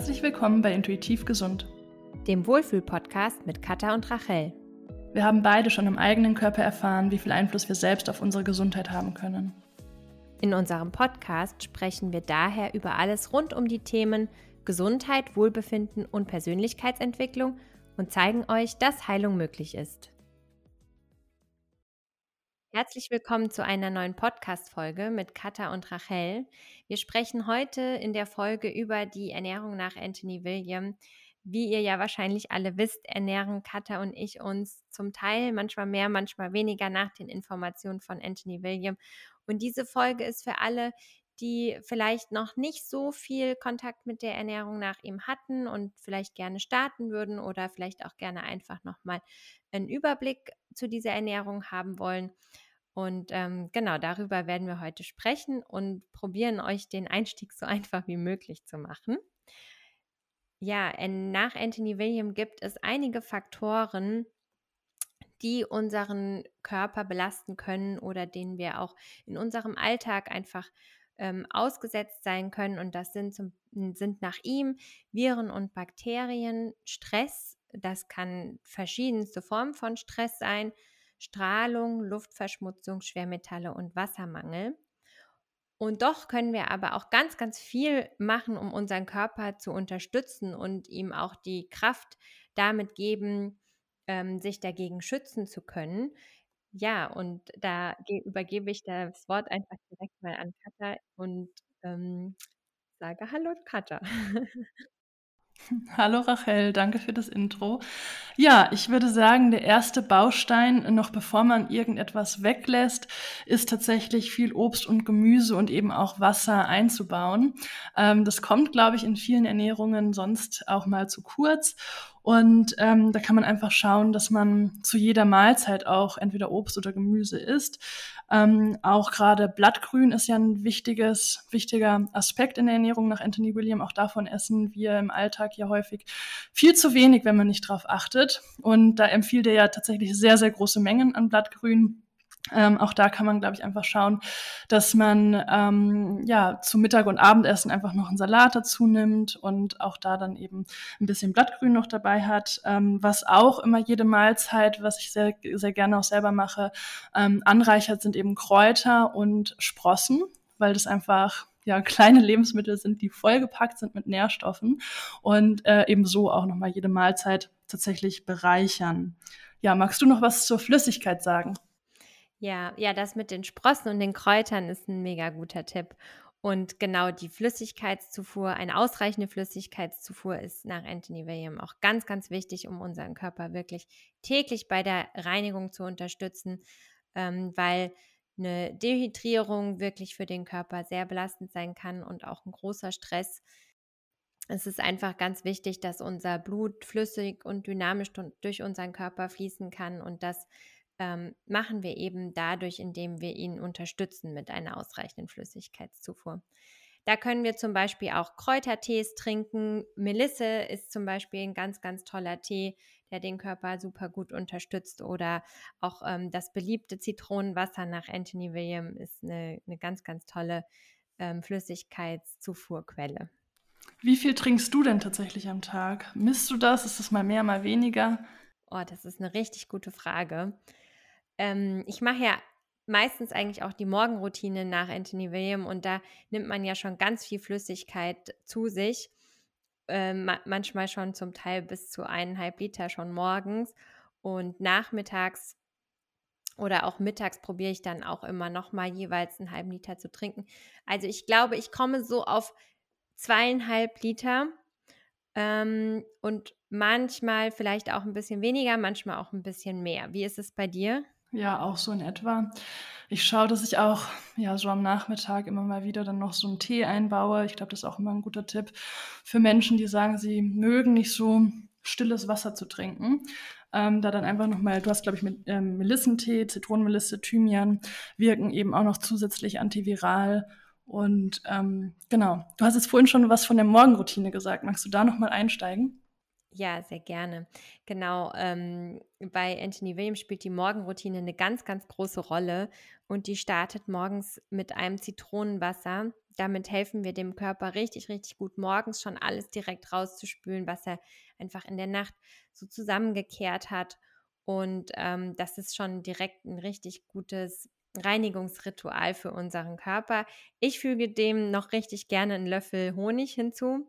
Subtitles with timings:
[0.00, 1.68] Herzlich willkommen bei Intuitiv Gesund,
[2.26, 4.50] dem Wohlfühl-Podcast mit Katha und Rachel.
[5.12, 8.42] Wir haben beide schon im eigenen Körper erfahren, wie viel Einfluss wir selbst auf unsere
[8.42, 9.52] Gesundheit haben können.
[10.40, 14.30] In unserem Podcast sprechen wir daher über alles rund um die Themen
[14.64, 17.58] Gesundheit, Wohlbefinden und Persönlichkeitsentwicklung
[17.98, 20.10] und zeigen euch, dass Heilung möglich ist.
[22.72, 26.46] Herzlich willkommen zu einer neuen Podcast-Folge mit Katha und Rachel.
[26.86, 30.96] Wir sprechen heute in der Folge über die Ernährung nach Anthony William.
[31.42, 36.08] Wie ihr ja wahrscheinlich alle wisst, ernähren Katha und ich uns zum Teil manchmal mehr,
[36.08, 38.96] manchmal weniger nach den Informationen von Anthony William.
[39.48, 40.92] Und diese Folge ist für alle,
[41.40, 46.34] die vielleicht noch nicht so viel Kontakt mit der Ernährung nach ihm hatten und vielleicht
[46.34, 49.22] gerne starten würden oder vielleicht auch gerne einfach nochmal
[49.72, 52.30] einen Überblick zu dieser Ernährung haben wollen.
[52.94, 58.06] Und ähm, genau darüber werden wir heute sprechen und probieren euch den Einstieg so einfach
[58.06, 59.18] wie möglich zu machen.
[60.62, 64.26] Ja, nach Anthony William gibt es einige Faktoren,
[65.42, 68.94] die unseren Körper belasten können oder denen wir auch
[69.24, 70.68] in unserem Alltag einfach
[71.16, 72.78] ähm, ausgesetzt sein können.
[72.78, 74.76] Und das sind, zum, sind nach ihm
[75.12, 77.58] Viren und Bakterien, Stress.
[77.72, 80.72] Das kann verschiedenste Formen von Stress sein,
[81.20, 84.76] Strahlung, Luftverschmutzung, Schwermetalle und Wassermangel.
[85.78, 90.54] Und doch können wir aber auch ganz, ganz viel machen, um unseren Körper zu unterstützen
[90.54, 92.18] und ihm auch die Kraft
[92.54, 93.58] damit geben,
[94.06, 96.12] ähm, sich dagegen schützen zu können.
[96.72, 101.48] Ja, und da übergebe ich das Wort einfach direkt mal an Katha und
[101.82, 102.36] ähm,
[103.00, 104.00] sage Hallo Katha.
[105.96, 107.80] Hallo Rachel, danke für das Intro.
[108.36, 113.08] Ja, ich würde sagen, der erste Baustein, noch bevor man irgendetwas weglässt,
[113.46, 117.54] ist tatsächlich viel Obst und Gemüse und eben auch Wasser einzubauen.
[117.96, 121.76] Ähm, das kommt, glaube ich, in vielen Ernährungen sonst auch mal zu kurz.
[122.22, 126.76] Und ähm, da kann man einfach schauen, dass man zu jeder Mahlzeit auch entweder Obst
[126.76, 127.78] oder Gemüse isst.
[128.30, 133.54] Ähm, auch gerade Blattgrün ist ja ein wichtiges, wichtiger Aspekt in der Ernährung nach Anthony
[133.54, 133.80] William.
[133.80, 136.04] Auch davon essen wir im Alltag ja häufig
[136.52, 138.42] viel zu wenig, wenn man nicht drauf achtet.
[138.60, 142.02] Und da empfiehlt er ja tatsächlich sehr, sehr große Mengen an Blattgrün.
[142.52, 144.20] Ähm, auch da kann man, glaube ich, einfach schauen,
[144.68, 149.80] dass man ähm, ja zu Mittag und Abendessen einfach noch einen Salat dazu nimmt und
[149.80, 150.64] auch da dann eben
[151.00, 152.60] ein bisschen Blattgrün noch dabei hat.
[152.64, 156.72] Ähm, was auch immer jede Mahlzeit, was ich sehr, sehr gerne auch selber mache,
[157.14, 160.22] ähm, anreichert, sind eben Kräuter und Sprossen,
[160.58, 164.80] weil das einfach ja, kleine Lebensmittel sind, die vollgepackt sind mit Nährstoffen
[165.22, 169.16] und äh, eben so auch nochmal jede Mahlzeit tatsächlich bereichern.
[169.60, 171.54] Ja, magst du noch was zur Flüssigkeit sagen?
[172.42, 175.94] Ja, ja, das mit den Sprossen und den Kräutern ist ein mega guter Tipp.
[176.42, 182.66] Und genau die Flüssigkeitszufuhr, eine ausreichende Flüssigkeitszufuhr ist nach Anthony William auch ganz, ganz wichtig,
[182.66, 183.86] um unseren Körper wirklich
[184.22, 186.62] täglich bei der Reinigung zu unterstützen,
[187.14, 187.92] ähm, weil
[188.38, 193.42] eine Dehydrierung wirklich für den Körper sehr belastend sein kann und auch ein großer Stress.
[194.48, 199.70] Es ist einfach ganz wichtig, dass unser Blut flüssig und dynamisch durch unseren Körper fließen
[199.70, 200.46] kann und dass
[201.00, 206.42] ähm, machen wir eben dadurch, indem wir ihn unterstützen mit einer ausreichenden Flüssigkeitszufuhr.
[207.06, 209.84] Da können wir zum Beispiel auch Kräutertees trinken.
[209.96, 212.76] Melisse ist zum Beispiel ein ganz, ganz toller Tee,
[213.10, 215.00] der den Körper super gut unterstützt.
[215.00, 215.42] Oder
[215.80, 220.66] auch ähm, das beliebte Zitronenwasser nach Anthony William ist eine, eine ganz, ganz tolle
[221.18, 223.30] ähm, Flüssigkeitszufuhrquelle.
[224.02, 226.14] Wie viel trinkst du denn tatsächlich am Tag?
[226.14, 226.84] Misst du das?
[226.84, 228.22] Ist es mal mehr, mal weniger?
[228.70, 230.52] Oh, das ist eine richtig gute Frage
[231.40, 232.42] ähm, ich mache ja
[232.84, 237.26] meistens eigentlich auch die Morgenroutine nach Anthony William und da nimmt man ja schon ganz
[237.26, 239.10] viel Flüssigkeit zu sich.
[239.88, 243.74] Ähm, manchmal schon zum Teil bis zu eineinhalb Liter schon morgens
[244.20, 245.56] und nachmittags
[246.58, 250.12] oder auch mittags probiere ich dann auch immer noch mal jeweils einen halben Liter zu
[250.12, 250.46] trinken.
[250.84, 252.54] Also ich glaube, ich komme so auf
[253.16, 254.48] zweieinhalb Liter
[255.34, 260.12] ähm, und manchmal vielleicht auch ein bisschen weniger, manchmal auch ein bisschen mehr.
[260.12, 261.02] Wie ist es bei dir?
[261.32, 262.50] Ja, auch so in etwa.
[263.08, 264.02] Ich schaue, dass ich auch
[264.36, 267.44] ja so am Nachmittag immer mal wieder dann noch so einen Tee einbaue.
[267.44, 268.72] Ich glaube, das ist auch immer ein guter Tipp
[269.24, 271.42] für Menschen, die sagen, sie mögen nicht so
[271.82, 273.22] stilles Wasser zu trinken.
[273.72, 277.80] Ähm, da dann einfach nochmal, du hast, glaube ich, mit ähm, Melissentee, Zitronenmelisse, Thymian,
[278.16, 280.48] wirken eben auch noch zusätzlich antiviral.
[280.84, 284.64] Und ähm, genau, du hast jetzt vorhin schon was von der Morgenroutine gesagt.
[284.64, 285.99] Magst du da nochmal einsteigen?
[286.52, 287.46] Ja, sehr gerne.
[287.86, 292.70] Genau, ähm, bei Anthony Williams spielt die Morgenroutine eine ganz, ganz große Rolle
[293.06, 296.12] und die startet morgens mit einem Zitronenwasser.
[296.36, 300.98] Damit helfen wir dem Körper richtig, richtig gut, morgens schon alles direkt rauszuspülen, was er
[301.38, 302.14] einfach in der Nacht
[302.52, 303.96] so zusammengekehrt hat.
[304.44, 310.26] Und ähm, das ist schon direkt ein richtig gutes Reinigungsritual für unseren Körper.
[310.58, 313.88] Ich füge dem noch richtig gerne einen Löffel Honig hinzu.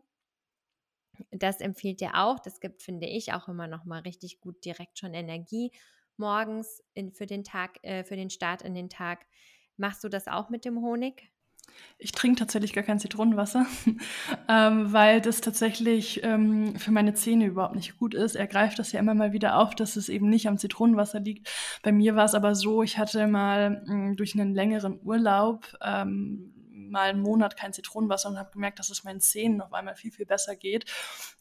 [1.30, 2.38] Das empfiehlt er auch.
[2.38, 5.70] Das gibt, finde ich, auch immer noch mal richtig gut direkt schon Energie
[6.16, 9.26] morgens in, für den Tag, äh, für den Start in den Tag.
[9.76, 11.30] Machst du das auch mit dem Honig?
[11.98, 13.66] Ich trinke tatsächlich gar kein Zitronenwasser,
[14.48, 18.34] ähm, weil das tatsächlich ähm, für meine Zähne überhaupt nicht gut ist.
[18.34, 21.48] Er greift das ja immer mal wieder auf, dass es eben nicht am Zitronenwasser liegt.
[21.82, 25.66] Bei mir war es aber so, ich hatte mal mh, mm, durch einen längeren Urlaub
[25.82, 26.52] ähm,
[26.92, 30.12] mal einen Monat kein Zitronenwasser und habe gemerkt, dass es meinen Zähnen auf einmal viel,
[30.12, 30.84] viel besser geht.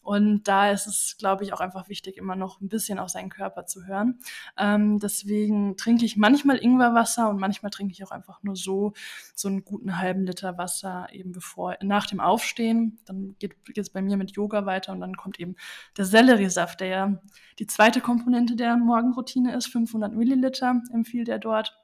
[0.01, 3.29] Und da ist es, glaube ich, auch einfach wichtig, immer noch ein bisschen auf seinen
[3.29, 4.19] Körper zu hören.
[4.57, 8.93] Ähm, deswegen trinke ich manchmal Ingwerwasser und manchmal trinke ich auch einfach nur so,
[9.35, 12.99] so einen guten halben Liter Wasser eben bevor, nach dem Aufstehen.
[13.05, 15.55] Dann geht es bei mir mit Yoga weiter und dann kommt eben
[15.97, 17.21] der Selleriesaft, der ja
[17.59, 19.67] die zweite Komponente der Morgenroutine ist.
[19.67, 21.77] 500 Milliliter empfiehlt er dort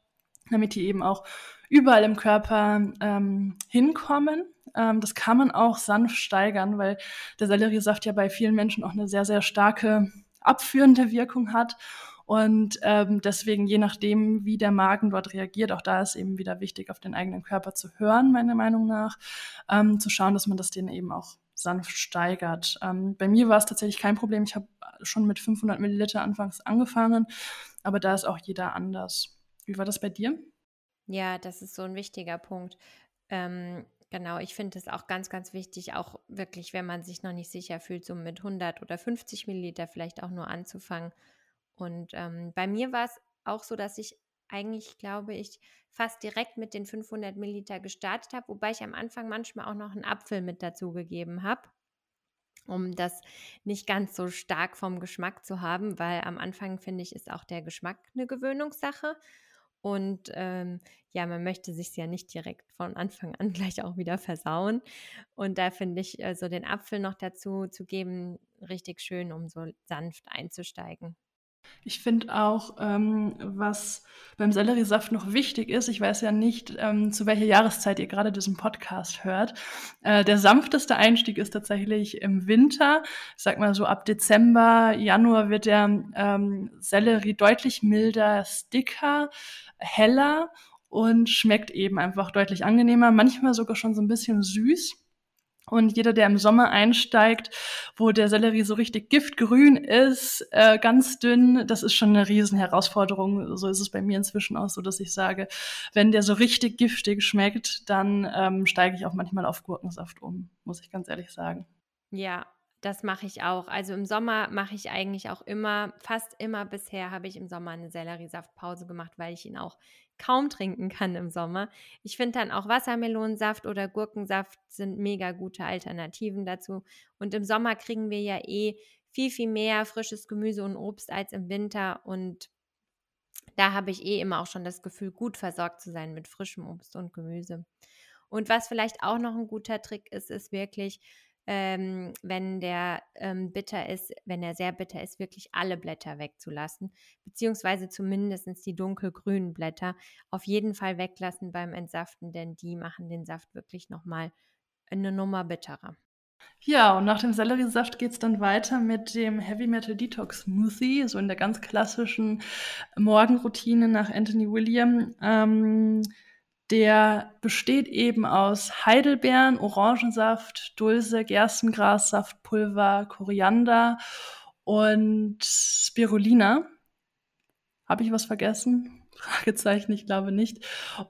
[0.52, 1.26] damit die eben auch
[1.70, 4.46] überall im Körper ähm, hinkommen.
[4.76, 6.98] Ähm, das kann man auch sanft steigern, weil
[7.40, 10.12] der Selleriesaft ja bei vielen Menschen auch eine sehr, sehr starke
[10.42, 11.76] abführende Wirkung hat.
[12.26, 16.60] Und ähm, deswegen, je nachdem, wie der Magen dort reagiert, auch da ist eben wieder
[16.60, 19.18] wichtig, auf den eigenen Körper zu hören, meiner Meinung nach,
[19.70, 22.78] ähm, zu schauen, dass man das den eben auch sanft steigert.
[22.82, 24.44] Ähm, bei mir war es tatsächlich kein Problem.
[24.44, 24.68] Ich habe
[25.02, 27.28] schon mit 500 Milliliter anfangs angefangen,
[27.84, 29.40] aber da ist auch jeder anders.
[29.66, 30.38] Wie war das bei dir?
[31.08, 32.78] Ja, das ist so ein wichtiger Punkt.
[33.30, 37.34] Ähm, genau, ich finde es auch ganz, ganz wichtig, auch wirklich, wenn man sich noch
[37.34, 41.14] nicht sicher fühlt, so mit 100 oder 50 Milliliter vielleicht auch nur anzufangen.
[41.76, 44.18] Und ähm, bei mir war es auch so, dass ich
[44.50, 45.60] eigentlich, glaube ich,
[45.92, 49.92] fast direkt mit den 500 Milliliter gestartet habe, wobei ich am Anfang manchmal auch noch
[49.92, 51.70] einen Apfel mit dazu gegeben habe
[52.68, 53.22] um das
[53.64, 57.44] nicht ganz so stark vom Geschmack zu haben, weil am Anfang finde ich, ist auch
[57.46, 59.16] der Geschmack eine Gewöhnungssache.
[59.88, 60.80] Und ähm,
[61.14, 64.82] ja, man möchte sich ja nicht direkt von Anfang an gleich auch wieder versauen.
[65.36, 69.48] Und da finde ich, äh, so den Apfel noch dazu zu geben, richtig schön, um
[69.48, 71.16] so sanft einzusteigen.
[71.84, 74.04] Ich finde auch, ähm, was
[74.38, 78.32] beim Selleriesaft noch wichtig ist, ich weiß ja nicht, ähm, zu welcher Jahreszeit ihr gerade
[78.32, 79.56] diesen Podcast hört.
[80.04, 83.02] Äh, der sanfteste Einstieg ist tatsächlich im Winter.
[83.36, 89.30] Ich sag mal so ab Dezember, Januar wird der ähm, Sellerie deutlich milder, dicker,
[89.78, 90.52] heller
[90.90, 94.96] und schmeckt eben einfach deutlich angenehmer, manchmal sogar schon so ein bisschen süß.
[95.70, 97.50] Und jeder, der im Sommer einsteigt,
[97.96, 102.58] wo der Sellerie so richtig giftgrün ist, äh, ganz dünn, das ist schon eine riesen
[102.58, 103.58] Herausforderung.
[103.58, 105.48] So ist es bei mir inzwischen auch so, dass ich sage,
[105.94, 110.50] wenn der so richtig giftig schmeckt, dann ähm, steige ich auch manchmal auf Gurkensaft um,
[110.64, 111.66] muss ich ganz ehrlich sagen.
[112.12, 112.46] Ja,
[112.82, 113.68] das mache ich auch.
[113.68, 117.72] Also im Sommer mache ich eigentlich auch immer, fast immer bisher habe ich im Sommer
[117.72, 119.78] eine Selleriesaftpause gemacht, weil ich ihn auch
[120.18, 121.70] kaum trinken kann im Sommer.
[122.04, 126.84] Ich finde dann auch Wassermelonensaft oder Gurkensaft sind mega gute Alternativen dazu.
[127.20, 128.78] Und im Sommer kriegen wir ja eh
[129.12, 132.02] viel, viel mehr frisches Gemüse und Obst als im Winter.
[132.06, 132.50] Und
[133.56, 136.68] da habe ich eh immer auch schon das Gefühl, gut versorgt zu sein mit frischem
[136.68, 137.66] Obst und Gemüse.
[138.30, 141.00] Und was vielleicht auch noch ein guter Trick ist, ist wirklich
[141.48, 146.92] ähm, wenn der ähm, bitter ist, wenn er sehr bitter ist, wirklich alle Blätter wegzulassen,
[147.24, 149.96] beziehungsweise zumindest die dunkelgrünen Blätter
[150.30, 154.32] auf jeden Fall weglassen beim Entsaften, denn die machen den Saft wirklich nochmal
[154.92, 155.96] eine Nummer bitterer.
[156.60, 161.08] Ja, und nach dem Selleriesaft geht es dann weiter mit dem Heavy Metal Detox Smoothie,
[161.08, 162.42] so in der ganz klassischen
[162.98, 165.16] Morgenroutine nach Anthony William.
[165.22, 166.02] Ähm,
[166.70, 173.98] der besteht eben aus Heidelbeeren, Orangensaft, Dulse, Gerstengrassaftpulver, Koriander
[174.64, 176.68] und Spirulina.
[177.88, 179.02] Habe ich was vergessen?
[179.18, 180.64] Fragezeichen, ich glaube nicht.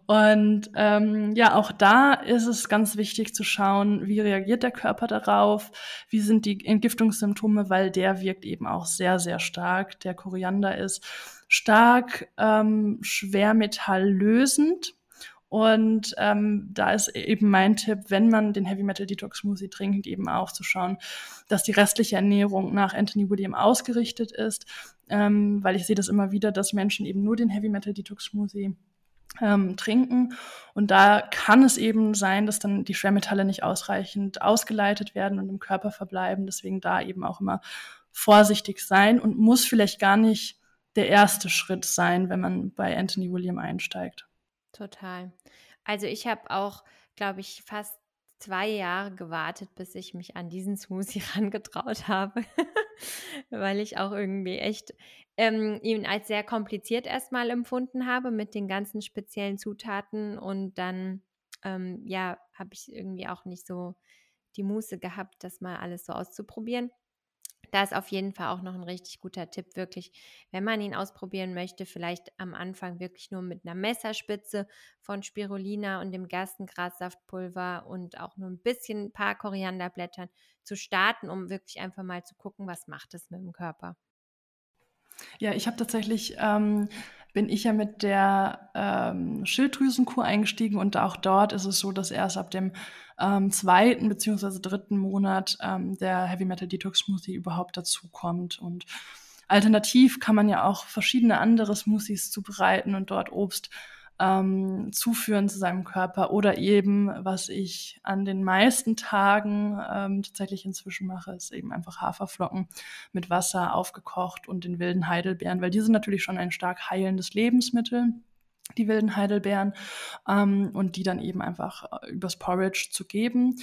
[0.06, 5.08] Und ähm, ja, auch da ist es ganz wichtig zu schauen, wie reagiert der Körper
[5.08, 5.72] darauf,
[6.10, 10.00] wie sind die Entgiftungssymptome, weil der wirkt eben auch sehr, sehr stark.
[10.02, 11.04] Der Koriander ist
[11.48, 14.97] stark ähm, schwermetalllösend
[15.50, 20.06] und ähm, da ist eben mein Tipp, wenn man den Heavy Metal Detox Smoothie trinkt,
[20.06, 20.98] eben auch zu schauen,
[21.48, 24.66] dass die restliche Ernährung nach Anthony William ausgerichtet ist,
[25.10, 28.26] ähm, weil ich sehe das immer wieder, dass Menschen eben nur den Heavy Metal Detox
[28.26, 28.76] Smoothie
[29.42, 30.34] ähm, trinken.
[30.74, 35.48] Und da kann es eben sein, dass dann die Schwermetalle nicht ausreichend ausgeleitet werden und
[35.48, 36.46] im Körper verbleiben.
[36.46, 37.62] Deswegen da eben auch immer
[38.12, 40.60] vorsichtig sein und muss vielleicht gar nicht
[40.98, 44.28] der erste Schritt sein, wenn man bei Anthony William einsteigt.
[44.72, 45.32] Total.
[45.84, 46.84] Also ich habe auch
[47.18, 48.00] glaube ich, fast
[48.40, 52.46] zwei Jahre gewartet, bis ich mich an diesen Smoothie rangetraut habe,
[53.50, 54.94] weil ich auch irgendwie echt
[55.36, 61.24] ähm, ihn als sehr kompliziert erstmal empfunden habe mit den ganzen speziellen Zutaten und dann
[61.64, 63.96] ähm, ja habe ich irgendwie auch nicht so
[64.56, 66.92] die Muße gehabt, das mal alles so auszuprobieren.
[67.72, 70.12] Da ist auf jeden Fall auch noch ein richtig guter Tipp, wirklich,
[70.52, 74.68] wenn man ihn ausprobieren möchte, vielleicht am Anfang wirklich nur mit einer Messerspitze
[75.02, 80.30] von Spirulina und dem Gerstengrassaftpulver und auch nur ein bisschen ein paar Korianderblättern
[80.64, 83.98] zu starten, um wirklich einfach mal zu gucken, was macht es mit dem Körper.
[85.40, 86.90] Ja, ich habe tatsächlich, ähm,
[87.34, 92.10] bin ich ja mit der ähm, Schilddrüsenkur eingestiegen und auch dort ist es so, dass
[92.10, 92.72] erst ab dem
[93.20, 98.60] ähm, zweiten beziehungsweise dritten Monat ähm, der Heavy Metal Detox Smoothie überhaupt dazukommt.
[98.60, 98.86] Und
[99.48, 103.70] alternativ kann man ja auch verschiedene andere Smoothies zubereiten und dort Obst
[104.20, 110.66] ähm, zuführen zu seinem Körper oder eben, was ich an den meisten Tagen ähm, tatsächlich
[110.66, 112.68] inzwischen mache, ist eben einfach Haferflocken
[113.12, 117.34] mit Wasser aufgekocht und den wilden Heidelbeeren, weil die sind natürlich schon ein stark heilendes
[117.34, 118.14] Lebensmittel
[118.78, 119.74] die wilden Heidelbeeren
[120.28, 123.56] ähm, und die dann eben einfach äh, übers Porridge zu geben.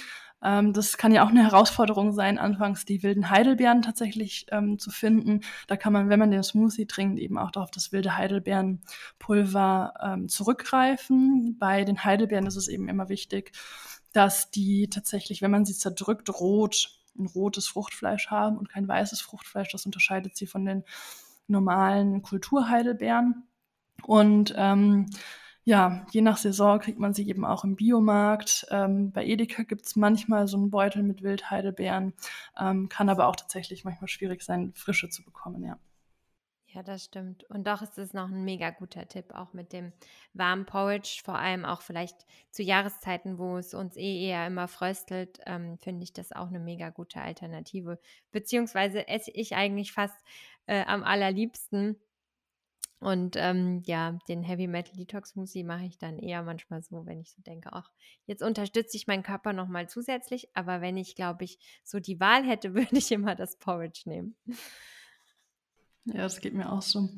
[0.43, 4.91] Ähm, das kann ja auch eine Herausforderung sein, anfangs die wilden Heidelbeeren tatsächlich ähm, zu
[4.91, 5.41] finden.
[5.67, 10.29] Da kann man, wenn man den Smoothie trinkt, eben auch auf das wilde Heidelbeerenpulver ähm,
[10.29, 11.57] zurückgreifen.
[11.57, 13.53] Bei den Heidelbeeren ist es eben immer wichtig,
[14.13, 19.21] dass die tatsächlich, wenn man sie zerdrückt, rot, ein rotes Fruchtfleisch haben und kein weißes
[19.21, 19.71] Fruchtfleisch.
[19.71, 20.83] Das unterscheidet sie von den
[21.47, 23.47] normalen Kulturheidelbeeren.
[24.03, 25.07] Und ähm,
[25.63, 28.67] ja, je nach Saison kriegt man sie eben auch im Biomarkt.
[28.69, 32.13] Ähm, bei Edeka gibt es manchmal so einen Beutel mit Wildheidelbeeren,
[32.59, 35.79] ähm, kann aber auch tatsächlich manchmal schwierig sein, frische zu bekommen, ja.
[36.67, 37.49] Ja, das stimmt.
[37.49, 39.93] Und doch ist es noch ein mega guter Tipp, auch mit dem
[40.33, 45.39] warmen Porridge, vor allem auch vielleicht zu Jahreszeiten, wo es uns eh eher immer fröstelt,
[45.45, 47.97] ähm, finde ich das auch eine mega gute Alternative.
[48.33, 50.17] Beziehungsweise esse ich eigentlich fast
[50.67, 51.95] äh, am allerliebsten
[52.99, 57.19] und ähm, ja, den Heavy Metal Detox Smoothie mache ich dann eher manchmal so, wenn
[57.19, 57.91] ich so denke, ach,
[58.25, 60.49] jetzt unterstütze ich meinen Körper nochmal zusätzlich.
[60.53, 64.35] Aber wenn ich, glaube ich, so die Wahl hätte, würde ich immer das Porridge nehmen.
[66.07, 67.09] Ja, das geht mir auch so.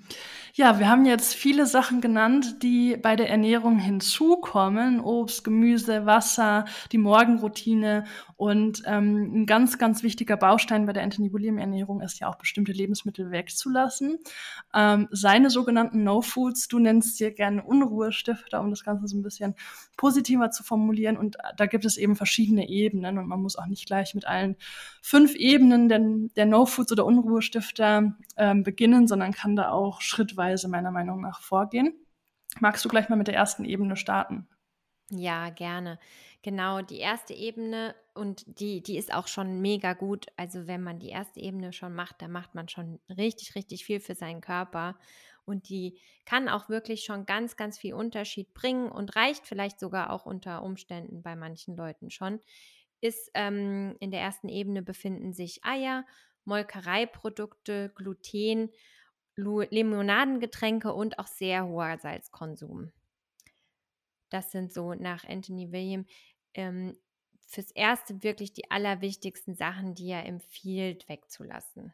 [0.54, 5.02] Ja, wir haben jetzt viele Sachen genannt, die bei der Ernährung hinzukommen.
[5.02, 6.64] Obst, Gemüse, Wasser,
[6.94, 8.06] die Morgenroutine.
[8.38, 12.36] Und ähm, ein ganz, ganz wichtiger Baustein bei der Anthony William Ernährung ist ja auch
[12.36, 14.20] bestimmte Lebensmittel wegzulassen.
[14.74, 19.54] Ähm, seine sogenannten No-Foods, du nennst dir gerne Unruhestifter, um das Ganze so ein bisschen
[19.98, 21.18] positiver zu formulieren.
[21.18, 24.56] Und da gibt es eben verschiedene Ebenen und man muss auch nicht gleich mit allen
[25.02, 26.00] fünf Ebenen der,
[26.36, 28.77] der No-Foods oder Unruhestifter ähm, beginnen,
[29.08, 31.94] sondern kann da auch schrittweise meiner Meinung nach vorgehen.
[32.60, 34.48] Magst du gleich mal mit der ersten Ebene starten?
[35.10, 36.00] Ja, gerne.
[36.42, 40.28] Genau, die erste Ebene und die, die ist auch schon mega gut.
[40.36, 44.00] Also wenn man die erste Ebene schon macht, dann macht man schon richtig, richtig viel
[44.00, 44.98] für seinen Körper.
[45.46, 50.12] Und die kann auch wirklich schon ganz, ganz viel Unterschied bringen und reicht vielleicht sogar
[50.12, 52.42] auch unter Umständen bei manchen Leuten schon.
[53.00, 56.06] Ist ähm, in der ersten Ebene befinden sich Eier,
[56.48, 58.72] Molkereiprodukte, Gluten,
[59.36, 62.92] Limonadengetränke und auch sehr hoher Salzkonsum.
[64.30, 66.06] Das sind so nach Anthony William
[66.54, 66.98] ähm,
[67.46, 71.94] fürs Erste wirklich die allerwichtigsten Sachen, die er empfiehlt, wegzulassen.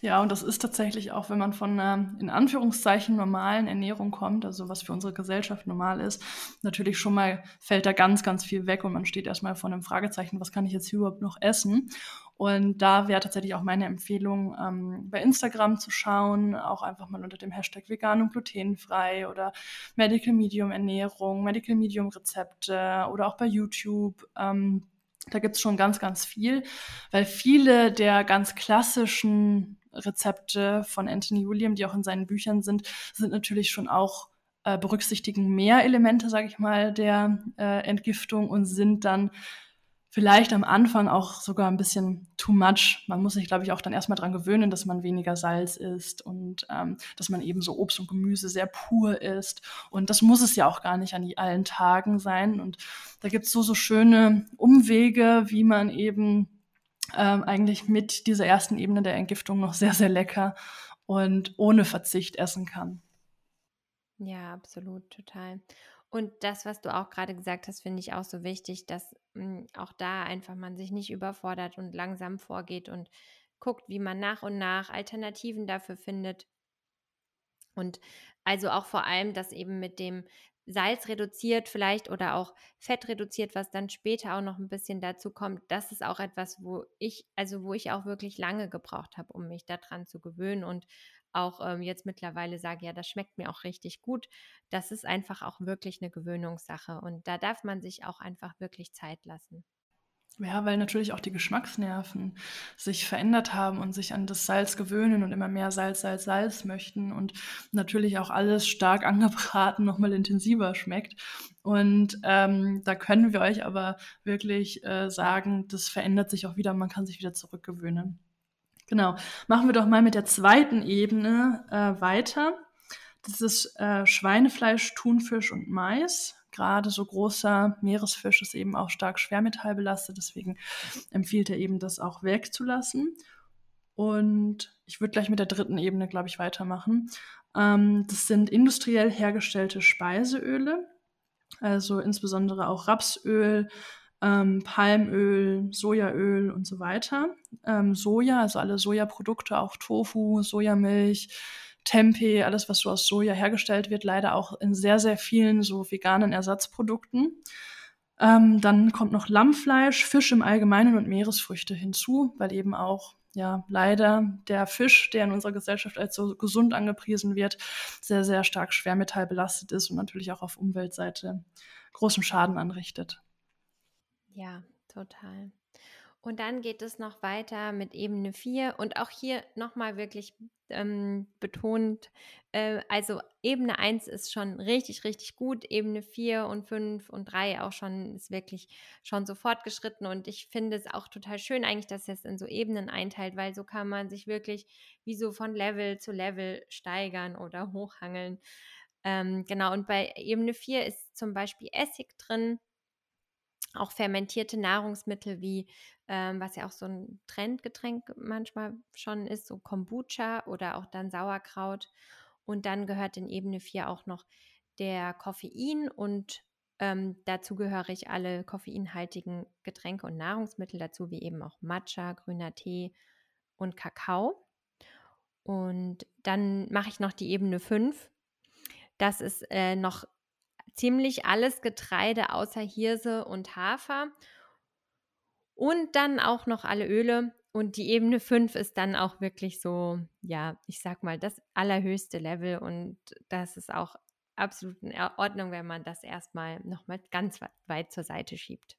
[0.00, 4.44] Ja, und das ist tatsächlich auch, wenn man von einer in Anführungszeichen normalen Ernährung kommt,
[4.44, 6.22] also was für unsere Gesellschaft normal ist,
[6.62, 9.82] natürlich schon mal fällt da ganz, ganz viel weg und man steht erstmal vor einem
[9.82, 11.90] Fragezeichen, was kann ich jetzt hier überhaupt noch essen?
[12.38, 17.22] Und da wäre tatsächlich auch meine Empfehlung, ähm, bei Instagram zu schauen, auch einfach mal
[17.24, 19.52] unter dem Hashtag vegan und glutenfrei oder
[19.96, 24.24] Medical Medium Ernährung, Medical Medium Rezepte oder auch bei YouTube.
[24.38, 24.86] Ähm,
[25.30, 26.62] da gibt's schon ganz, ganz viel,
[27.10, 32.86] weil viele der ganz klassischen Rezepte von Anthony William, die auch in seinen Büchern sind,
[33.14, 34.28] sind natürlich schon auch
[34.62, 39.32] äh, berücksichtigen mehr Elemente, sage ich mal, der äh, Entgiftung und sind dann
[40.10, 43.04] vielleicht am Anfang auch sogar ein bisschen too much.
[43.08, 46.22] Man muss sich, glaube ich, auch dann erstmal dran gewöhnen, dass man weniger Salz isst
[46.22, 49.62] und ähm, dass man eben so Obst und Gemüse sehr pur isst.
[49.90, 52.60] Und das muss es ja auch gar nicht an allen Tagen sein.
[52.60, 52.78] Und
[53.20, 56.48] da gibt es so, so schöne Umwege, wie man eben
[57.16, 60.54] ähm, eigentlich mit dieser ersten Ebene der Entgiftung noch sehr, sehr lecker
[61.06, 63.02] und ohne Verzicht essen kann.
[64.18, 65.60] Ja, absolut, total.
[66.10, 69.44] Und das, was du auch gerade gesagt hast, finde ich auch so wichtig, dass mh,
[69.44, 73.10] hm, auch da einfach man sich nicht überfordert und langsam vorgeht und
[73.60, 76.46] guckt, wie man nach und nach Alternativen dafür findet.
[77.74, 78.00] Und
[78.44, 80.24] also auch vor allem, dass eben mit dem
[80.66, 85.30] Salz reduziert vielleicht oder auch Fett reduziert, was dann später auch noch ein bisschen dazu
[85.30, 85.62] kommt.
[85.68, 89.48] Das ist auch etwas, wo ich, also wo ich auch wirklich lange gebraucht habe, um
[89.48, 90.86] mich daran zu gewöhnen und
[91.32, 94.28] auch ähm, jetzt mittlerweile sage, ja, das schmeckt mir auch richtig gut.
[94.70, 98.92] Das ist einfach auch wirklich eine Gewöhnungssache und da darf man sich auch einfach wirklich
[98.92, 99.64] Zeit lassen.
[100.40, 102.38] Ja, weil natürlich auch die Geschmacksnerven
[102.76, 106.64] sich verändert haben und sich an das Salz gewöhnen und immer mehr Salz, Salz, Salz
[106.64, 107.32] möchten und
[107.72, 111.20] natürlich auch alles stark angebraten nochmal intensiver schmeckt.
[111.62, 116.72] Und ähm, da können wir euch aber wirklich äh, sagen, das verändert sich auch wieder,
[116.72, 118.20] man kann sich wieder zurückgewöhnen.
[118.88, 119.16] Genau.
[119.46, 122.58] Machen wir doch mal mit der zweiten Ebene äh, weiter.
[123.22, 129.20] Das ist äh, Schweinefleisch, Thunfisch und Mais gerade so großer Meeresfisch ist eben auch stark
[129.20, 130.58] schwermetallbelastet, deswegen
[131.10, 133.14] empfiehlt er eben, das auch wegzulassen.
[133.94, 137.10] Und ich würde gleich mit der dritten Ebene, glaube ich, weitermachen.
[137.56, 140.86] Ähm, das sind industriell hergestellte Speiseöle,
[141.60, 143.68] also insbesondere auch Rapsöl,
[144.22, 147.34] ähm, Palmöl, Sojaöl und so weiter.
[147.64, 151.28] Ähm, Soja, also alle Sojaprodukte, auch Tofu, Sojamilch,
[151.84, 155.90] Tempeh, alles, was so aus Soja hergestellt wird, leider auch in sehr, sehr vielen so
[155.90, 157.42] veganen Ersatzprodukten.
[158.20, 163.64] Ähm, dann kommt noch Lammfleisch, Fisch im Allgemeinen und Meeresfrüchte hinzu, weil eben auch ja
[163.68, 167.58] leider der Fisch, der in unserer Gesellschaft als so gesund angepriesen wird,
[168.00, 171.44] sehr, sehr stark schwermetallbelastet ist und natürlich auch auf Umweltseite
[171.92, 173.22] großen Schaden anrichtet.
[174.38, 175.50] Ja, total.
[176.22, 180.34] Und dann geht es noch weiter mit Ebene 4 und auch hier nochmal wirklich
[180.70, 182.10] ähm, betont,
[182.52, 187.60] äh, also Ebene 1 ist schon richtig, richtig gut, Ebene 4 und 5 und 3
[187.62, 188.68] auch schon ist wirklich
[189.02, 192.46] schon so fortgeschritten und ich finde es auch total schön eigentlich, dass es in so
[192.46, 194.66] Ebenen einteilt, weil so kann man sich wirklich
[195.04, 198.40] wie so von Level zu Level steigern oder hochhangeln.
[199.04, 202.58] Ähm, genau, und bei Ebene 4 ist zum Beispiel Essig drin,
[203.74, 205.66] auch fermentierte Nahrungsmittel wie,
[206.08, 211.10] ähm, was ja auch so ein Trendgetränk manchmal schon ist, so Kombucha oder auch dann
[211.10, 211.88] Sauerkraut.
[212.44, 214.24] Und dann gehört in Ebene 4 auch noch
[214.78, 216.42] der Koffein und
[216.78, 222.54] ähm, dazu gehöre ich alle koffeinhaltigen Getränke und Nahrungsmittel dazu, wie eben auch Matcha, grüner
[222.54, 222.92] Tee
[223.56, 224.46] und Kakao.
[225.42, 228.10] Und dann mache ich noch die Ebene 5.
[228.96, 230.04] Das ist äh, noch
[230.78, 234.08] ziemlich alles Getreide außer Hirse und Hafer.
[235.54, 237.34] Und dann auch noch alle Öle.
[237.50, 242.18] Und die Ebene 5 ist dann auch wirklich so, ja, ich sag mal, das allerhöchste
[242.18, 242.58] Level.
[242.58, 243.96] Und das ist auch
[244.36, 248.78] absolut in Ordnung, wenn man das erstmal nochmal ganz weit zur Seite schiebt.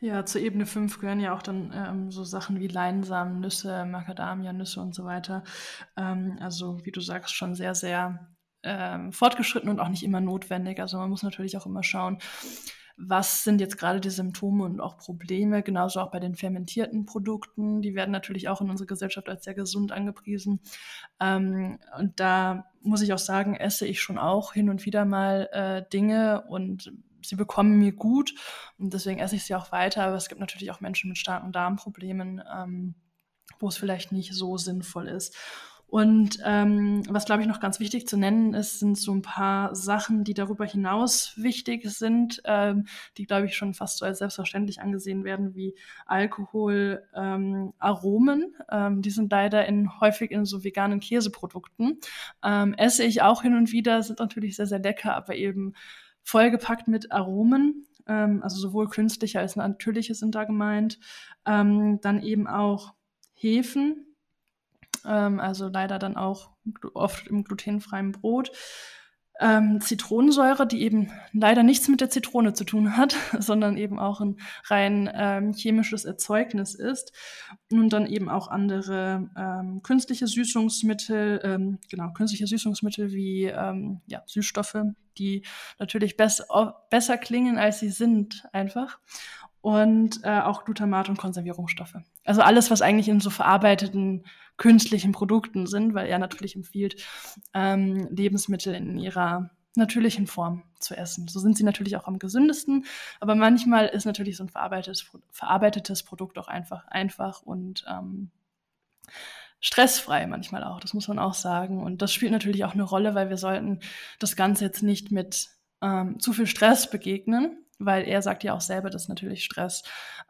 [0.00, 4.80] Ja, zur Ebene 5 gehören ja auch dann ähm, so Sachen wie Leinsamen, Nüsse, Macadamia-Nüsse
[4.80, 5.42] und so weiter.
[5.96, 8.35] Ähm, also, wie du sagst, schon sehr, sehr
[8.66, 10.80] ähm, fortgeschritten und auch nicht immer notwendig.
[10.80, 12.18] Also man muss natürlich auch immer schauen,
[12.96, 17.82] was sind jetzt gerade die Symptome und auch Probleme, genauso auch bei den fermentierten Produkten.
[17.82, 20.60] Die werden natürlich auch in unserer Gesellschaft als sehr gesund angepriesen.
[21.20, 25.48] Ähm, und da muss ich auch sagen, esse ich schon auch hin und wieder mal
[25.52, 28.34] äh, Dinge und sie bekommen mir gut
[28.78, 30.04] und deswegen esse ich sie auch weiter.
[30.04, 32.94] Aber es gibt natürlich auch Menschen mit starken Darmproblemen, ähm,
[33.58, 35.36] wo es vielleicht nicht so sinnvoll ist.
[35.88, 39.74] Und ähm, was, glaube ich, noch ganz wichtig zu nennen ist, sind so ein paar
[39.74, 44.80] Sachen, die darüber hinaus wichtig sind, ähm, die, glaube ich, schon fast so als selbstverständlich
[44.80, 48.54] angesehen werden, wie Alkohol, ähm, Aromen.
[48.70, 52.00] Ähm, die sind leider in, häufig in so veganen Käseprodukten.
[52.42, 55.74] Ähm, esse ich auch hin und wieder, sind natürlich sehr, sehr lecker, aber eben
[56.22, 57.86] vollgepackt mit Aromen.
[58.08, 60.98] Ähm, also sowohl künstliche als natürliche sind da gemeint.
[61.46, 62.94] Ähm, dann eben auch
[63.34, 64.05] Hefen,
[65.06, 66.50] ähm, also leider dann auch
[66.94, 68.50] oft im glutenfreien Brot.
[69.38, 74.22] Ähm, Zitronensäure, die eben leider nichts mit der Zitrone zu tun hat, sondern eben auch
[74.22, 77.12] ein rein ähm, chemisches Erzeugnis ist.
[77.70, 84.22] Und dann eben auch andere ähm, künstliche Süßungsmittel, ähm, genau, künstliche Süßungsmittel wie ähm, ja,
[84.24, 84.78] Süßstoffe,
[85.18, 85.42] die
[85.78, 86.42] natürlich bess
[86.88, 88.98] besser klingen, als sie sind, einfach
[89.66, 91.96] und äh, auch Glutamat und Konservierungsstoffe.
[92.24, 94.24] Also alles, was eigentlich in so verarbeiteten
[94.56, 97.02] künstlichen Produkten sind, weil er natürlich empfiehlt,
[97.54, 101.28] ähm, Lebensmittel in ihrer natürlichen Form zu essen.
[101.28, 102.86] So sind sie natürlich auch am gesündesten,
[103.20, 108.30] aber manchmal ist natürlich so ein verarbeitetes, verarbeitetes Produkt auch einfach einfach und ähm,
[109.60, 111.82] stressfrei manchmal auch, das muss man auch sagen.
[111.82, 113.80] Und das spielt natürlich auch eine Rolle, weil wir sollten
[114.18, 115.50] das Ganze jetzt nicht mit
[115.82, 119.82] ähm, zu viel Stress begegnen, weil er sagt ja auch selber, dass natürlich Stress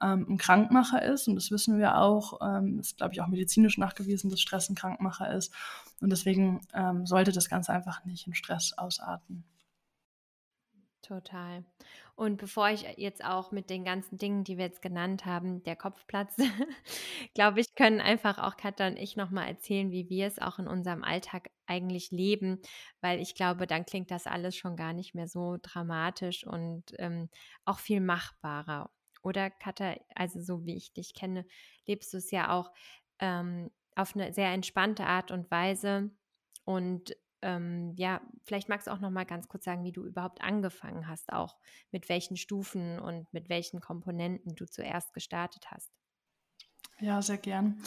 [0.02, 2.40] ähm, ein Krankmacher ist und das wissen wir auch.
[2.42, 5.52] Ähm, ist, glaube ich, auch medizinisch nachgewiesen, dass Stress ein Krankmacher ist
[6.00, 9.44] und deswegen ähm, sollte das Ganze einfach nicht in Stress ausarten.
[11.02, 11.64] Total.
[12.16, 15.76] Und bevor ich jetzt auch mit den ganzen Dingen, die wir jetzt genannt haben, der
[15.76, 16.38] Kopf platzt,
[17.35, 20.66] glaube ich, können einfach auch Katja und ich nochmal erzählen, wie wir es auch in
[20.66, 22.62] unserem Alltag eigentlich leben,
[23.02, 27.29] weil ich glaube, dann klingt das alles schon gar nicht mehr so dramatisch und ähm,
[27.66, 28.90] auch viel machbarer.
[29.22, 31.44] Oder Katja, also so wie ich dich kenne,
[31.87, 32.72] lebst du es ja auch
[33.18, 36.11] ähm, auf eine sehr entspannte Art und Weise
[36.64, 40.42] und ähm, ja, vielleicht magst du auch noch mal ganz kurz sagen, wie du überhaupt
[40.42, 41.57] angefangen hast, auch
[41.90, 45.92] mit welchen Stufen und mit welchen Komponenten du zuerst gestartet hast.
[46.99, 47.83] Ja, sehr gern.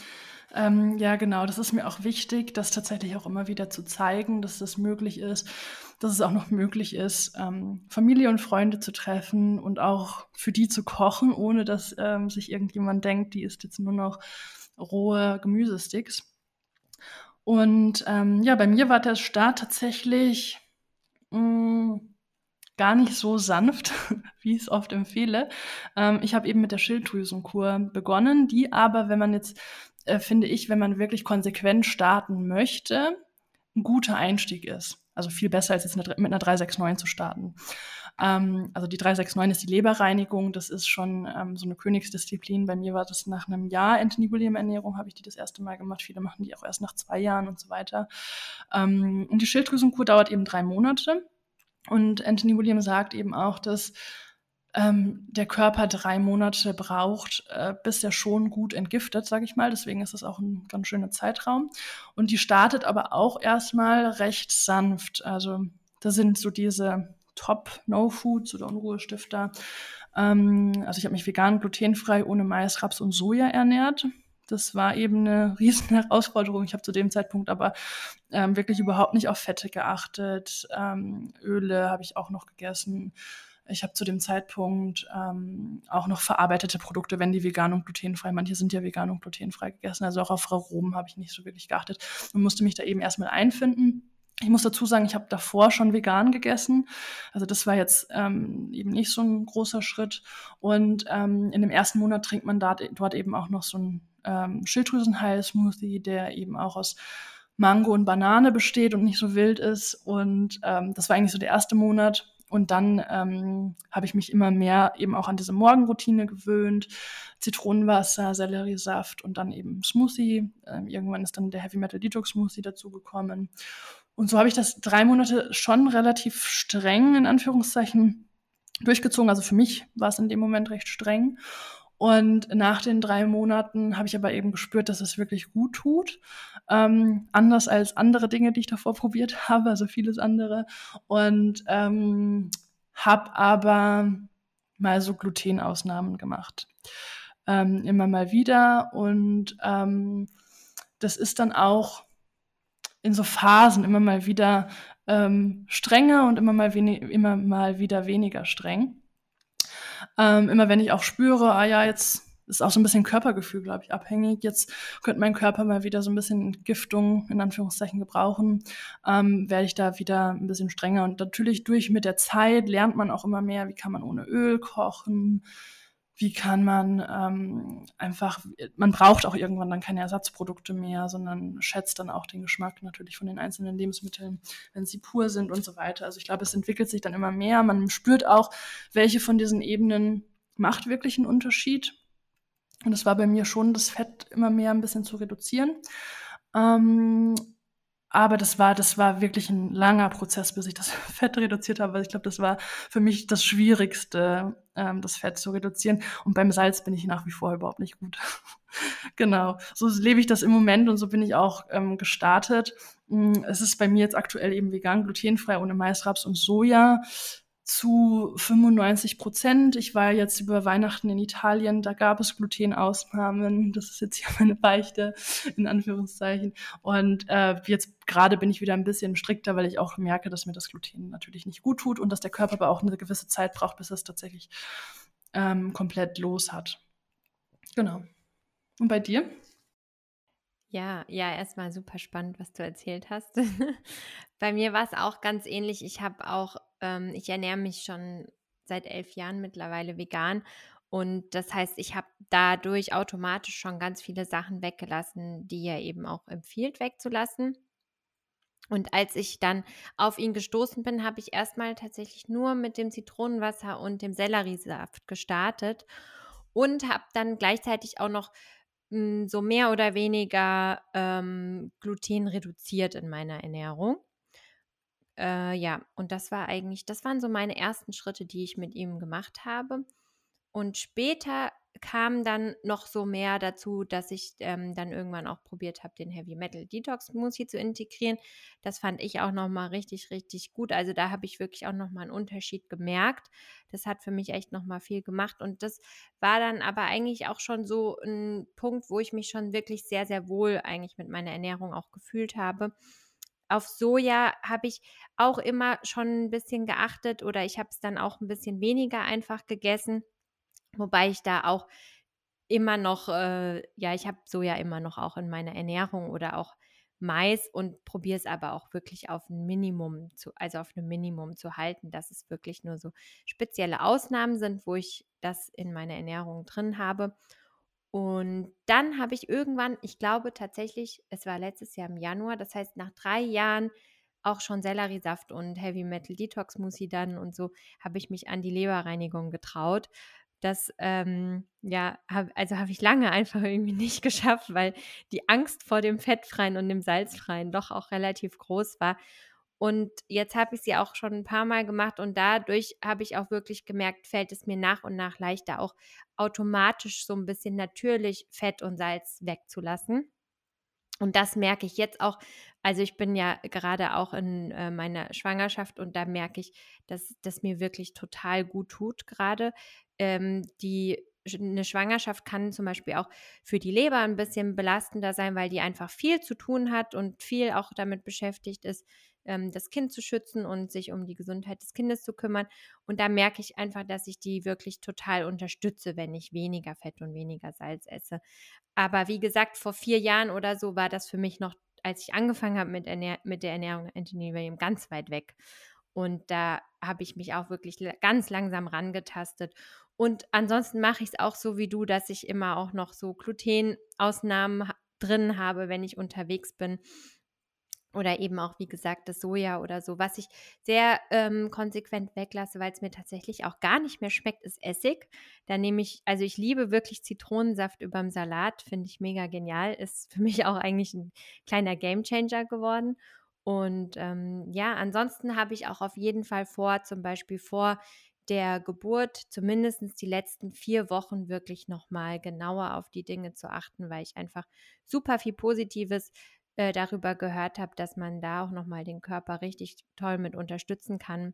[0.53, 4.41] Ähm, ja, genau, das ist mir auch wichtig, das tatsächlich auch immer wieder zu zeigen,
[4.43, 5.49] dass das möglich ist,
[5.99, 10.51] dass es auch noch möglich ist, ähm, Familie und Freunde zu treffen und auch für
[10.51, 14.19] die zu kochen, ohne dass ähm, sich irgendjemand denkt, die isst jetzt nur noch
[14.77, 16.28] rohe Gemüsesticks.
[17.43, 20.59] Und ähm, ja, bei mir war der Start tatsächlich
[21.31, 22.15] mh, mm,
[22.77, 23.91] gar nicht so sanft,
[24.41, 25.49] wie ich es oft empfehle.
[25.95, 29.59] Ähm, ich habe eben mit der Schilddrüsenkur begonnen, die aber, wenn man jetzt,
[30.05, 33.17] äh, finde ich, wenn man wirklich konsequent starten möchte,
[33.75, 34.97] ein guter Einstieg ist.
[35.19, 37.55] Also viel besser als jetzt mit einer 369 zu starten.
[38.17, 42.65] Ähm, also die 369 ist die Leberreinigung, das ist schon ähm, so eine Königsdisziplin.
[42.65, 45.61] Bei mir war das nach einem Jahr Anthony William Ernährung, habe ich die das erste
[45.61, 46.01] Mal gemacht.
[46.01, 48.07] Viele machen die auch erst nach zwei Jahren und so weiter.
[48.73, 51.27] Ähm, und die Schilddrüsenkur dauert eben drei Monate.
[51.89, 53.91] Und Anthony William sagt eben auch, dass
[54.73, 59.71] ähm, der Körper drei Monate braucht, äh, bis er schon gut entgiftet, sage ich mal.
[59.71, 61.71] Deswegen ist das auch ein ganz schöner Zeitraum.
[62.15, 65.25] Und die startet aber auch erstmal recht sanft.
[65.25, 65.65] Also
[66.01, 69.51] da sind so diese Top-No-Foods oder Unruhestifter.
[70.15, 74.05] Ähm, also ich habe mich vegan, glutenfrei, ohne Mais, Raps und Soja ernährt.
[74.47, 76.63] Das war eben eine riesen Herausforderung.
[76.63, 77.73] Ich habe zu dem Zeitpunkt aber
[78.31, 80.67] ähm, wirklich überhaupt nicht auf Fette geachtet.
[80.75, 83.13] Ähm, Öle habe ich auch noch gegessen.
[83.69, 88.31] Ich habe zu dem Zeitpunkt ähm, auch noch verarbeitete Produkte, wenn die vegan und glutenfrei,
[88.31, 90.03] manche sind ja vegan und glutenfrei gegessen.
[90.03, 91.99] Also auch auf Aromen habe ich nicht so wirklich geachtet
[92.33, 94.11] und musste mich da eben erstmal einfinden.
[94.41, 96.87] Ich muss dazu sagen, ich habe davor schon vegan gegessen.
[97.33, 100.23] Also das war jetzt ähm, eben nicht so ein großer Schritt.
[100.61, 104.01] Und ähm, in dem ersten Monat trinkt man da, dort eben auch noch so ein
[104.23, 106.95] ähm, Schilddrüsenheil-Smoothie, der eben auch aus
[107.57, 109.93] Mango und Banane besteht und nicht so wild ist.
[109.93, 112.33] Und ähm, das war eigentlich so der erste Monat.
[112.49, 116.87] Und dann ähm, habe ich mich immer mehr eben auch an diese Morgenroutine gewöhnt.
[117.39, 120.49] Zitronenwasser, Selleriesaft und dann eben Smoothie.
[120.67, 123.49] Ähm, irgendwann ist dann der Heavy Metal Detox Smoothie dazugekommen.
[124.15, 128.27] Und so habe ich das drei Monate schon relativ streng, in Anführungszeichen,
[128.81, 129.29] durchgezogen.
[129.29, 131.37] Also für mich war es in dem Moment recht streng.
[131.99, 136.19] Und nach den drei Monaten habe ich aber eben gespürt, dass es wirklich gut tut.
[136.69, 140.65] Ähm, anders als andere Dinge, die ich davor probiert habe, also vieles andere.
[141.07, 142.51] Und ähm,
[142.93, 144.13] habe aber
[144.77, 146.69] mal so Glutenausnahmen gemacht.
[147.45, 148.93] Ähm, immer mal wieder.
[148.93, 150.29] Und ähm,
[150.99, 152.05] das ist dann auch
[153.01, 154.69] in so Phasen immer mal wieder
[155.05, 158.98] ähm, strenger und immer mal, immer mal wieder weniger streng.
[160.19, 163.61] Ähm, immer wenn ich auch spüre, ah ja, jetzt ist auch so ein bisschen Körpergefühl,
[163.61, 164.43] glaube ich, abhängig.
[164.43, 168.63] Jetzt könnte mein Körper mal wieder so ein bisschen Entgiftung in Anführungszeichen gebrauchen,
[169.05, 171.03] ähm, werde ich da wieder ein bisschen strenger.
[171.03, 174.23] Und natürlich durch mit der Zeit lernt man auch immer mehr, wie kann man ohne
[174.23, 175.43] Öl kochen,
[176.19, 181.97] wie kann man ähm, einfach, man braucht auch irgendwann dann keine Ersatzprodukte mehr, sondern schätzt
[181.97, 184.41] dann auch den Geschmack natürlich von den einzelnen Lebensmitteln,
[184.73, 186.03] wenn sie pur sind und so weiter.
[186.03, 187.63] Also ich glaube, es entwickelt sich dann immer mehr.
[187.63, 188.51] Man spürt auch,
[188.91, 190.25] welche von diesen Ebenen
[190.57, 191.93] macht wirklich einen Unterschied.
[192.83, 195.77] Und es war bei mir schon, das Fett immer mehr ein bisschen zu reduzieren.
[196.53, 197.35] Ähm,
[198.09, 202.01] aber das war, das war wirklich ein langer Prozess, bis ich das Fett reduziert habe.
[202.01, 202.57] Ich glaube, das war
[202.89, 206.01] für mich das Schwierigste, ähm, das Fett zu reduzieren.
[206.25, 208.17] Und beim Salz bin ich nach wie vor überhaupt nicht gut.
[209.15, 209.57] genau.
[209.75, 212.73] So lebe ich das im Moment und so bin ich auch ähm, gestartet.
[213.07, 217.01] Mm, es ist bei mir jetzt aktuell eben vegan, glutenfrei, ohne Maisraps und Soja
[217.69, 219.75] zu 95 Prozent.
[219.75, 223.73] Ich war jetzt über Weihnachten in Italien, da gab es Glutenausnahmen.
[223.73, 225.13] Das ist jetzt hier meine Beichte,
[225.55, 226.53] in Anführungszeichen.
[226.81, 230.47] Und äh, jetzt gerade bin ich wieder ein bisschen strikter, weil ich auch merke, dass
[230.47, 233.27] mir das Gluten natürlich nicht gut tut und dass der Körper aber auch eine gewisse
[233.27, 234.49] Zeit braucht, bis es tatsächlich
[235.33, 236.81] ähm, komplett los hat.
[237.75, 238.01] Genau.
[238.79, 239.29] Und bei dir?
[240.71, 243.39] Ja, ja, erstmal super spannend, was du erzählt hast.
[244.39, 245.83] Bei mir war es auch ganz ähnlich.
[245.83, 248.27] Ich habe auch, ähm, ich ernähre mich schon
[248.65, 250.43] seit elf Jahren mittlerweile vegan.
[250.89, 256.05] Und das heißt, ich habe dadurch automatisch schon ganz viele Sachen weggelassen, die er eben
[256.05, 257.57] auch empfiehlt wegzulassen.
[258.69, 259.63] Und als ich dann
[259.97, 265.07] auf ihn gestoßen bin, habe ich erstmal tatsächlich nur mit dem Zitronenwasser und dem Selleriesaft
[265.07, 265.85] gestartet
[266.53, 268.31] und habe dann gleichzeitig auch noch
[268.89, 273.97] mh, hm, so mehr oder weniger ähm, Gluten reduziert in meiner Ernährung.
[275.19, 278.73] Äh, ja, und das war eigentlich, das waren so meine ersten Schritte, die ich mit
[278.75, 279.85] ihm gemacht habe.
[280.51, 281.51] Und später
[281.81, 286.09] kam dann noch so mehr dazu, dass ich ähm, dann irgendwann auch probiert habe, den
[286.09, 288.17] Heavy Metal Detox Smoothie zu integrieren.
[288.63, 290.71] Das fand ich auch nochmal richtig, richtig gut.
[290.71, 293.27] Also da habe ich wirklich auch nochmal einen Unterschied gemerkt.
[293.71, 295.41] Das hat für mich echt nochmal viel gemacht.
[295.41, 295.79] Und das
[296.19, 300.05] war dann aber eigentlich auch schon so ein Punkt, wo ich mich schon wirklich sehr,
[300.05, 302.73] sehr wohl eigentlich mit meiner Ernährung auch gefühlt habe
[303.49, 304.81] auf Soja habe ich
[305.17, 309.01] auch immer schon ein bisschen geachtet oder ich habe es dann auch ein bisschen weniger
[309.01, 310.03] einfach gegessen,
[310.77, 311.67] wobei ich da auch
[312.47, 316.55] immer noch, äh, ja, ich habe Soja immer noch auch in meiner Ernährung oder auch
[316.99, 321.37] Mais und probiere es aber auch wirklich auf ein Minimum zu, also auf ein Minimum
[321.37, 322.91] zu halten, dass es wirklich nur so
[323.25, 327.15] spezielle Ausnahmen sind, wo ich das in meiner Ernährung drin habe.
[327.91, 332.53] Und dann habe ich irgendwann, ich glaube tatsächlich, es war letztes Jahr im Januar, das
[332.53, 333.71] heißt nach drei Jahren
[334.21, 338.41] auch schon Selleriesaft und Heavy Metal Detox Smoothie dann und so, habe ich mich an
[338.41, 339.89] die Leberreinigung getraut.
[340.41, 344.73] Das, ähm, ja, hab, also habe ich lange einfach irgendwie nicht geschafft, weil
[345.11, 348.97] die Angst vor dem Fettfreien und dem Salzfreien doch auch relativ groß war.
[349.59, 353.17] Und jetzt habe ich sie auch schon ein paar Mal gemacht und dadurch habe ich
[353.17, 355.75] auch wirklich gemerkt, fällt es mir nach und nach leichter, auch
[356.15, 360.11] automatisch so ein bisschen natürlich Fett und Salz wegzulassen.
[360.99, 362.19] Und das merke ich jetzt auch.
[362.61, 366.53] Also ich bin ja gerade auch in äh, meiner Schwangerschaft und da merke ich,
[366.87, 369.53] dass das mir wirklich total gut tut gerade.
[369.97, 373.09] Ähm, die eine Schwangerschaft kann zum Beispiel auch
[373.43, 377.21] für die Leber ein bisschen belastender sein, weil die einfach viel zu tun hat und
[377.21, 378.85] viel auch damit beschäftigt ist,
[379.29, 382.47] ähm, das Kind zu schützen und sich um die Gesundheit des Kindes zu kümmern.
[382.85, 387.01] Und da merke ich einfach, dass ich die wirklich total unterstütze, wenn ich weniger Fett
[387.01, 388.19] und weniger Salz esse.
[388.75, 392.13] Aber wie gesagt, vor vier Jahren oder so war das für mich noch, als ich
[392.13, 395.35] angefangen habe mit, Ernähr mit der Ernährung Anthony William, ganz weit weg.
[395.93, 399.53] Und da habe ich mich auch wirklich ganz langsam rangetastet.
[399.95, 403.13] Und ansonsten mache ich es auch so wie du, dass ich immer auch noch so
[403.13, 406.79] Glutenausnahmen drin habe, wenn ich unterwegs bin.
[407.93, 409.97] Oder eben auch, wie gesagt, das Soja oder so.
[409.97, 410.27] Was ich
[410.61, 415.09] sehr ähm, konsequent weglasse, weil es mir tatsächlich auch gar nicht mehr schmeckt, ist Essig.
[415.47, 419.73] Da nehme ich, also ich liebe wirklich Zitronensaft überm Salat, finde ich mega genial.
[419.73, 421.11] Ist für mich auch eigentlich ein
[421.47, 422.95] kleiner Gamechanger geworden.
[423.43, 427.79] Und ähm, ja, ansonsten habe ich auch auf jeden Fall vor, zum Beispiel vor
[428.29, 433.89] der Geburt zumindest die letzten vier Wochen wirklich nochmal genauer auf die Dinge zu achten,
[433.89, 434.45] weil ich einfach
[434.85, 436.11] super viel Positives
[436.59, 440.99] äh, darüber gehört habe, dass man da auch nochmal den Körper richtig toll mit unterstützen
[440.99, 441.33] kann.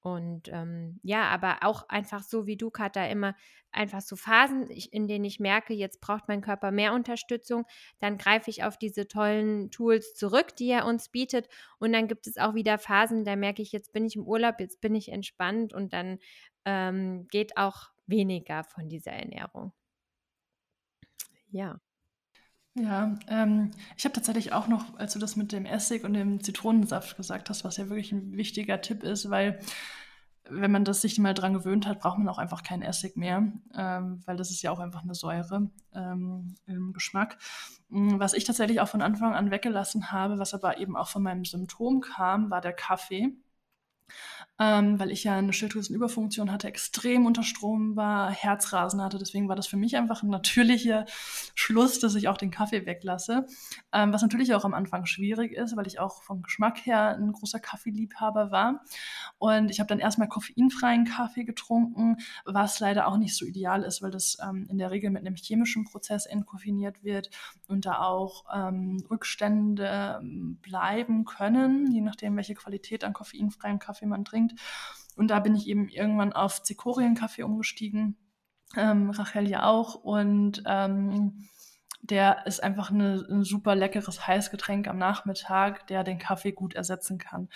[0.00, 3.36] Und ähm, ja, aber auch einfach so wie du, Katha, immer
[3.70, 7.66] einfach so Phasen, in denen ich merke, jetzt braucht mein Körper mehr Unterstützung,
[8.00, 11.48] dann greife ich auf diese tollen Tools zurück, die er uns bietet.
[11.78, 14.58] Und dann gibt es auch wieder Phasen, da merke ich, jetzt bin ich im Urlaub,
[14.58, 16.18] jetzt bin ich entspannt und dann
[16.64, 19.72] ähm, geht auch weniger von dieser Ernährung.
[21.50, 21.78] Ja.
[22.80, 26.42] Ja, ähm, ich habe tatsächlich auch noch, als du das mit dem Essig und dem
[26.42, 29.58] Zitronensaft gesagt hast, was ja wirklich ein wichtiger Tipp ist, weil
[30.50, 33.52] wenn man das sich mal dran gewöhnt hat, braucht man auch einfach keinen Essig mehr,
[33.74, 37.38] ähm, weil das ist ja auch einfach eine Säure ähm, im Geschmack.
[37.88, 41.22] Mm, was ich tatsächlich auch von Anfang an weggelassen habe, was aber eben auch von
[41.22, 43.32] meinem Symptom kam, war der Kaffee
[44.60, 49.18] ähm, weil ich ja eine Schilddrüsenüberfunktion hatte, extrem unter Strom war, Herzrasen hatte.
[49.18, 51.04] Deswegen war das für mich einfach ein natürlicher
[51.54, 53.46] Schluss, dass ich auch den Kaffee weglasse.
[53.92, 57.32] Ähm, was natürlich auch am Anfang schwierig ist, weil ich auch vom Geschmack her ein
[57.32, 58.82] großer Kaffeeliebhaber war.
[59.38, 64.02] Und ich habe dann erstmal koffeinfreien Kaffee getrunken, was leider auch nicht so ideal ist,
[64.02, 67.30] weil das ähm, in der Regel mit einem chemischen Prozess entkoffiniert wird
[67.68, 74.06] und da auch ähm, Rückstände ähm, bleiben können, je nachdem, welche Qualität an koffeinfreiem Kaffee
[74.06, 74.60] man trinkt bringt.
[75.16, 78.16] Und da bin ich eben irgendwann auf Zikorien-Kaffee umgestiegen.
[78.76, 79.96] Ähm, Rachel ja auch.
[79.96, 81.48] Und ähm,
[82.00, 87.18] der ist einfach eine, ein super leckeres Heißgetränk am Nachmittag, der den Kaffee gut ersetzen
[87.18, 87.48] kann.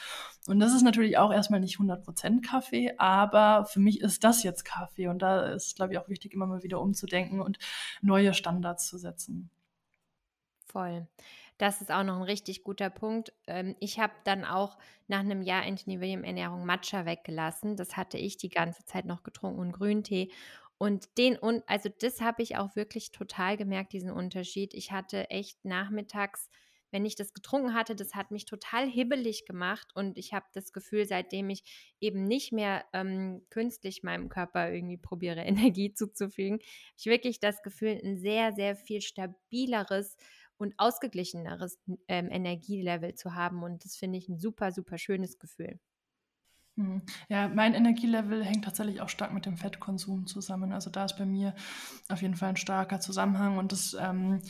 [0.49, 4.65] Und das ist natürlich auch erstmal nicht 100% Kaffee, aber für mich ist das jetzt
[4.65, 5.07] Kaffee.
[5.07, 7.59] Und da ist, glaube ich, auch wichtig, immer mal wieder umzudenken und
[8.01, 9.51] neue Standards zu setzen.
[10.67, 11.07] Voll.
[11.63, 13.33] Das ist auch noch ein richtig guter Punkt.
[13.47, 17.77] Ähm, ich habe dann auch nach einem Jahr Anthony William Ernährung Matcha weggelassen.
[17.77, 20.33] Das hatte ich die ganze Zeit noch getrunken und Grüntee.
[20.77, 24.75] Und den, und also das habe ich auch wirklich total gemerkt, diesen Unterschied.
[24.75, 26.49] Ich hatte echt nachmittags
[26.93, 30.73] wenn ich das getrunken hatte, das hat mich total hibbelig gemacht und ich habe das
[30.73, 31.65] Gefühl, seitdem ich
[32.01, 35.41] eben nicht mehr ähm, künstlich meinem Körper irgendwie probiere,
[35.73, 40.17] Energie zuzufügen, habe ich wirklich das Gefühl, ein sehr, sehr viel stabileres
[40.59, 43.63] und ausgeglicheneres ähm, Energielevel zu haben.
[43.63, 45.79] Und das finde ich ein super, super schönes Gefühl.
[46.77, 47.03] Hm.
[47.29, 50.73] Ja, mein Energielevel hängt tatsächlich auch stark mit dem Fettkonsum zusammen.
[50.73, 51.55] Also da ist bei mir
[52.09, 54.41] auf jeden Fall ein starker Zusammenhang und das ähm,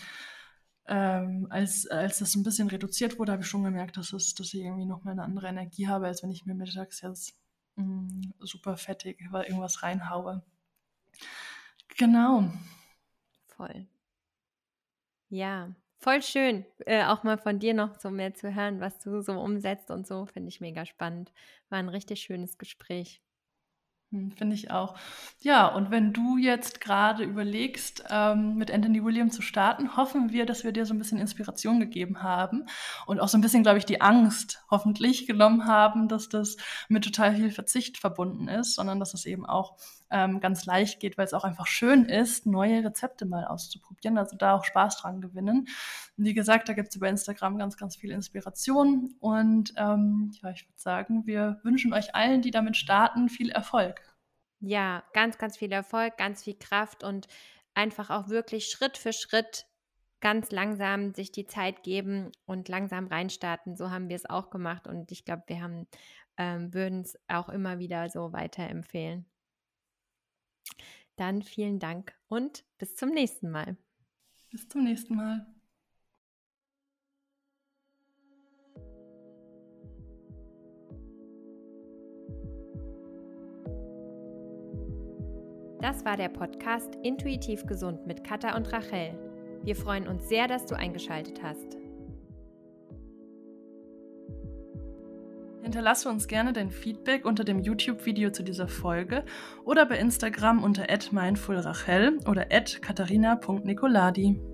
[0.86, 4.52] ähm, als, als das ein bisschen reduziert wurde, habe ich schon gemerkt, dass, es, dass
[4.52, 7.34] ich irgendwie nochmal eine andere Energie habe, als wenn ich mir mittags jetzt
[7.76, 10.42] mh, hm, super fettig irgendwas reinhaue.
[11.96, 12.52] Genau.
[13.48, 13.86] Voll.
[15.28, 19.20] Ja, Voll schön, äh, auch mal von dir noch so mehr zu hören, was du
[19.22, 21.32] so umsetzt und so, finde ich mega spannend.
[21.68, 23.22] War ein richtig schönes Gespräch.
[24.10, 24.96] Hm, finde ich auch.
[25.42, 30.44] Ja, und wenn du jetzt gerade überlegst, ähm, mit Anthony William zu starten, hoffen wir,
[30.44, 32.66] dass wir dir so ein bisschen Inspiration gegeben haben
[33.06, 36.56] und auch so ein bisschen, glaube ich, die Angst hoffentlich genommen haben, dass das
[36.88, 39.76] mit total viel Verzicht verbunden ist, sondern dass es eben auch
[40.12, 44.37] ähm, ganz leicht geht, weil es auch einfach schön ist, neue Rezepte mal auszuprobieren, also
[44.37, 45.68] da auch Spaß dran gewinnen.
[46.16, 50.51] Und wie gesagt, da gibt es über Instagram ganz, ganz viel Inspiration und ähm, ja,
[50.51, 54.01] ich würde sagen, wir wünschen euch allen, die damit starten, viel Erfolg.
[54.61, 57.27] Ja, ganz, ganz viel Erfolg, ganz viel Kraft und
[57.75, 59.66] einfach auch wirklich Schritt für Schritt
[60.20, 63.77] ganz langsam sich die Zeit geben und langsam reinstarten.
[63.77, 65.88] So haben wir es auch gemacht und ich glaube, wir haben
[66.38, 69.27] ähm, würden es auch immer wieder so weiterempfehlen.
[71.16, 73.77] Dann vielen Dank und bis zum nächsten Mal.
[74.51, 75.46] Bis zum nächsten Mal.
[85.81, 89.18] Das war der Podcast Intuitiv Gesund mit Katha und Rachel.
[89.64, 91.81] Wir freuen uns sehr, dass du eingeschaltet hast.
[95.72, 99.24] Hinterlasse uns gerne dein Feedback unter dem YouTube-Video zu dieser Folge
[99.64, 104.51] oder bei Instagram unter @mindfulrachel oder @katharina.nicoladi.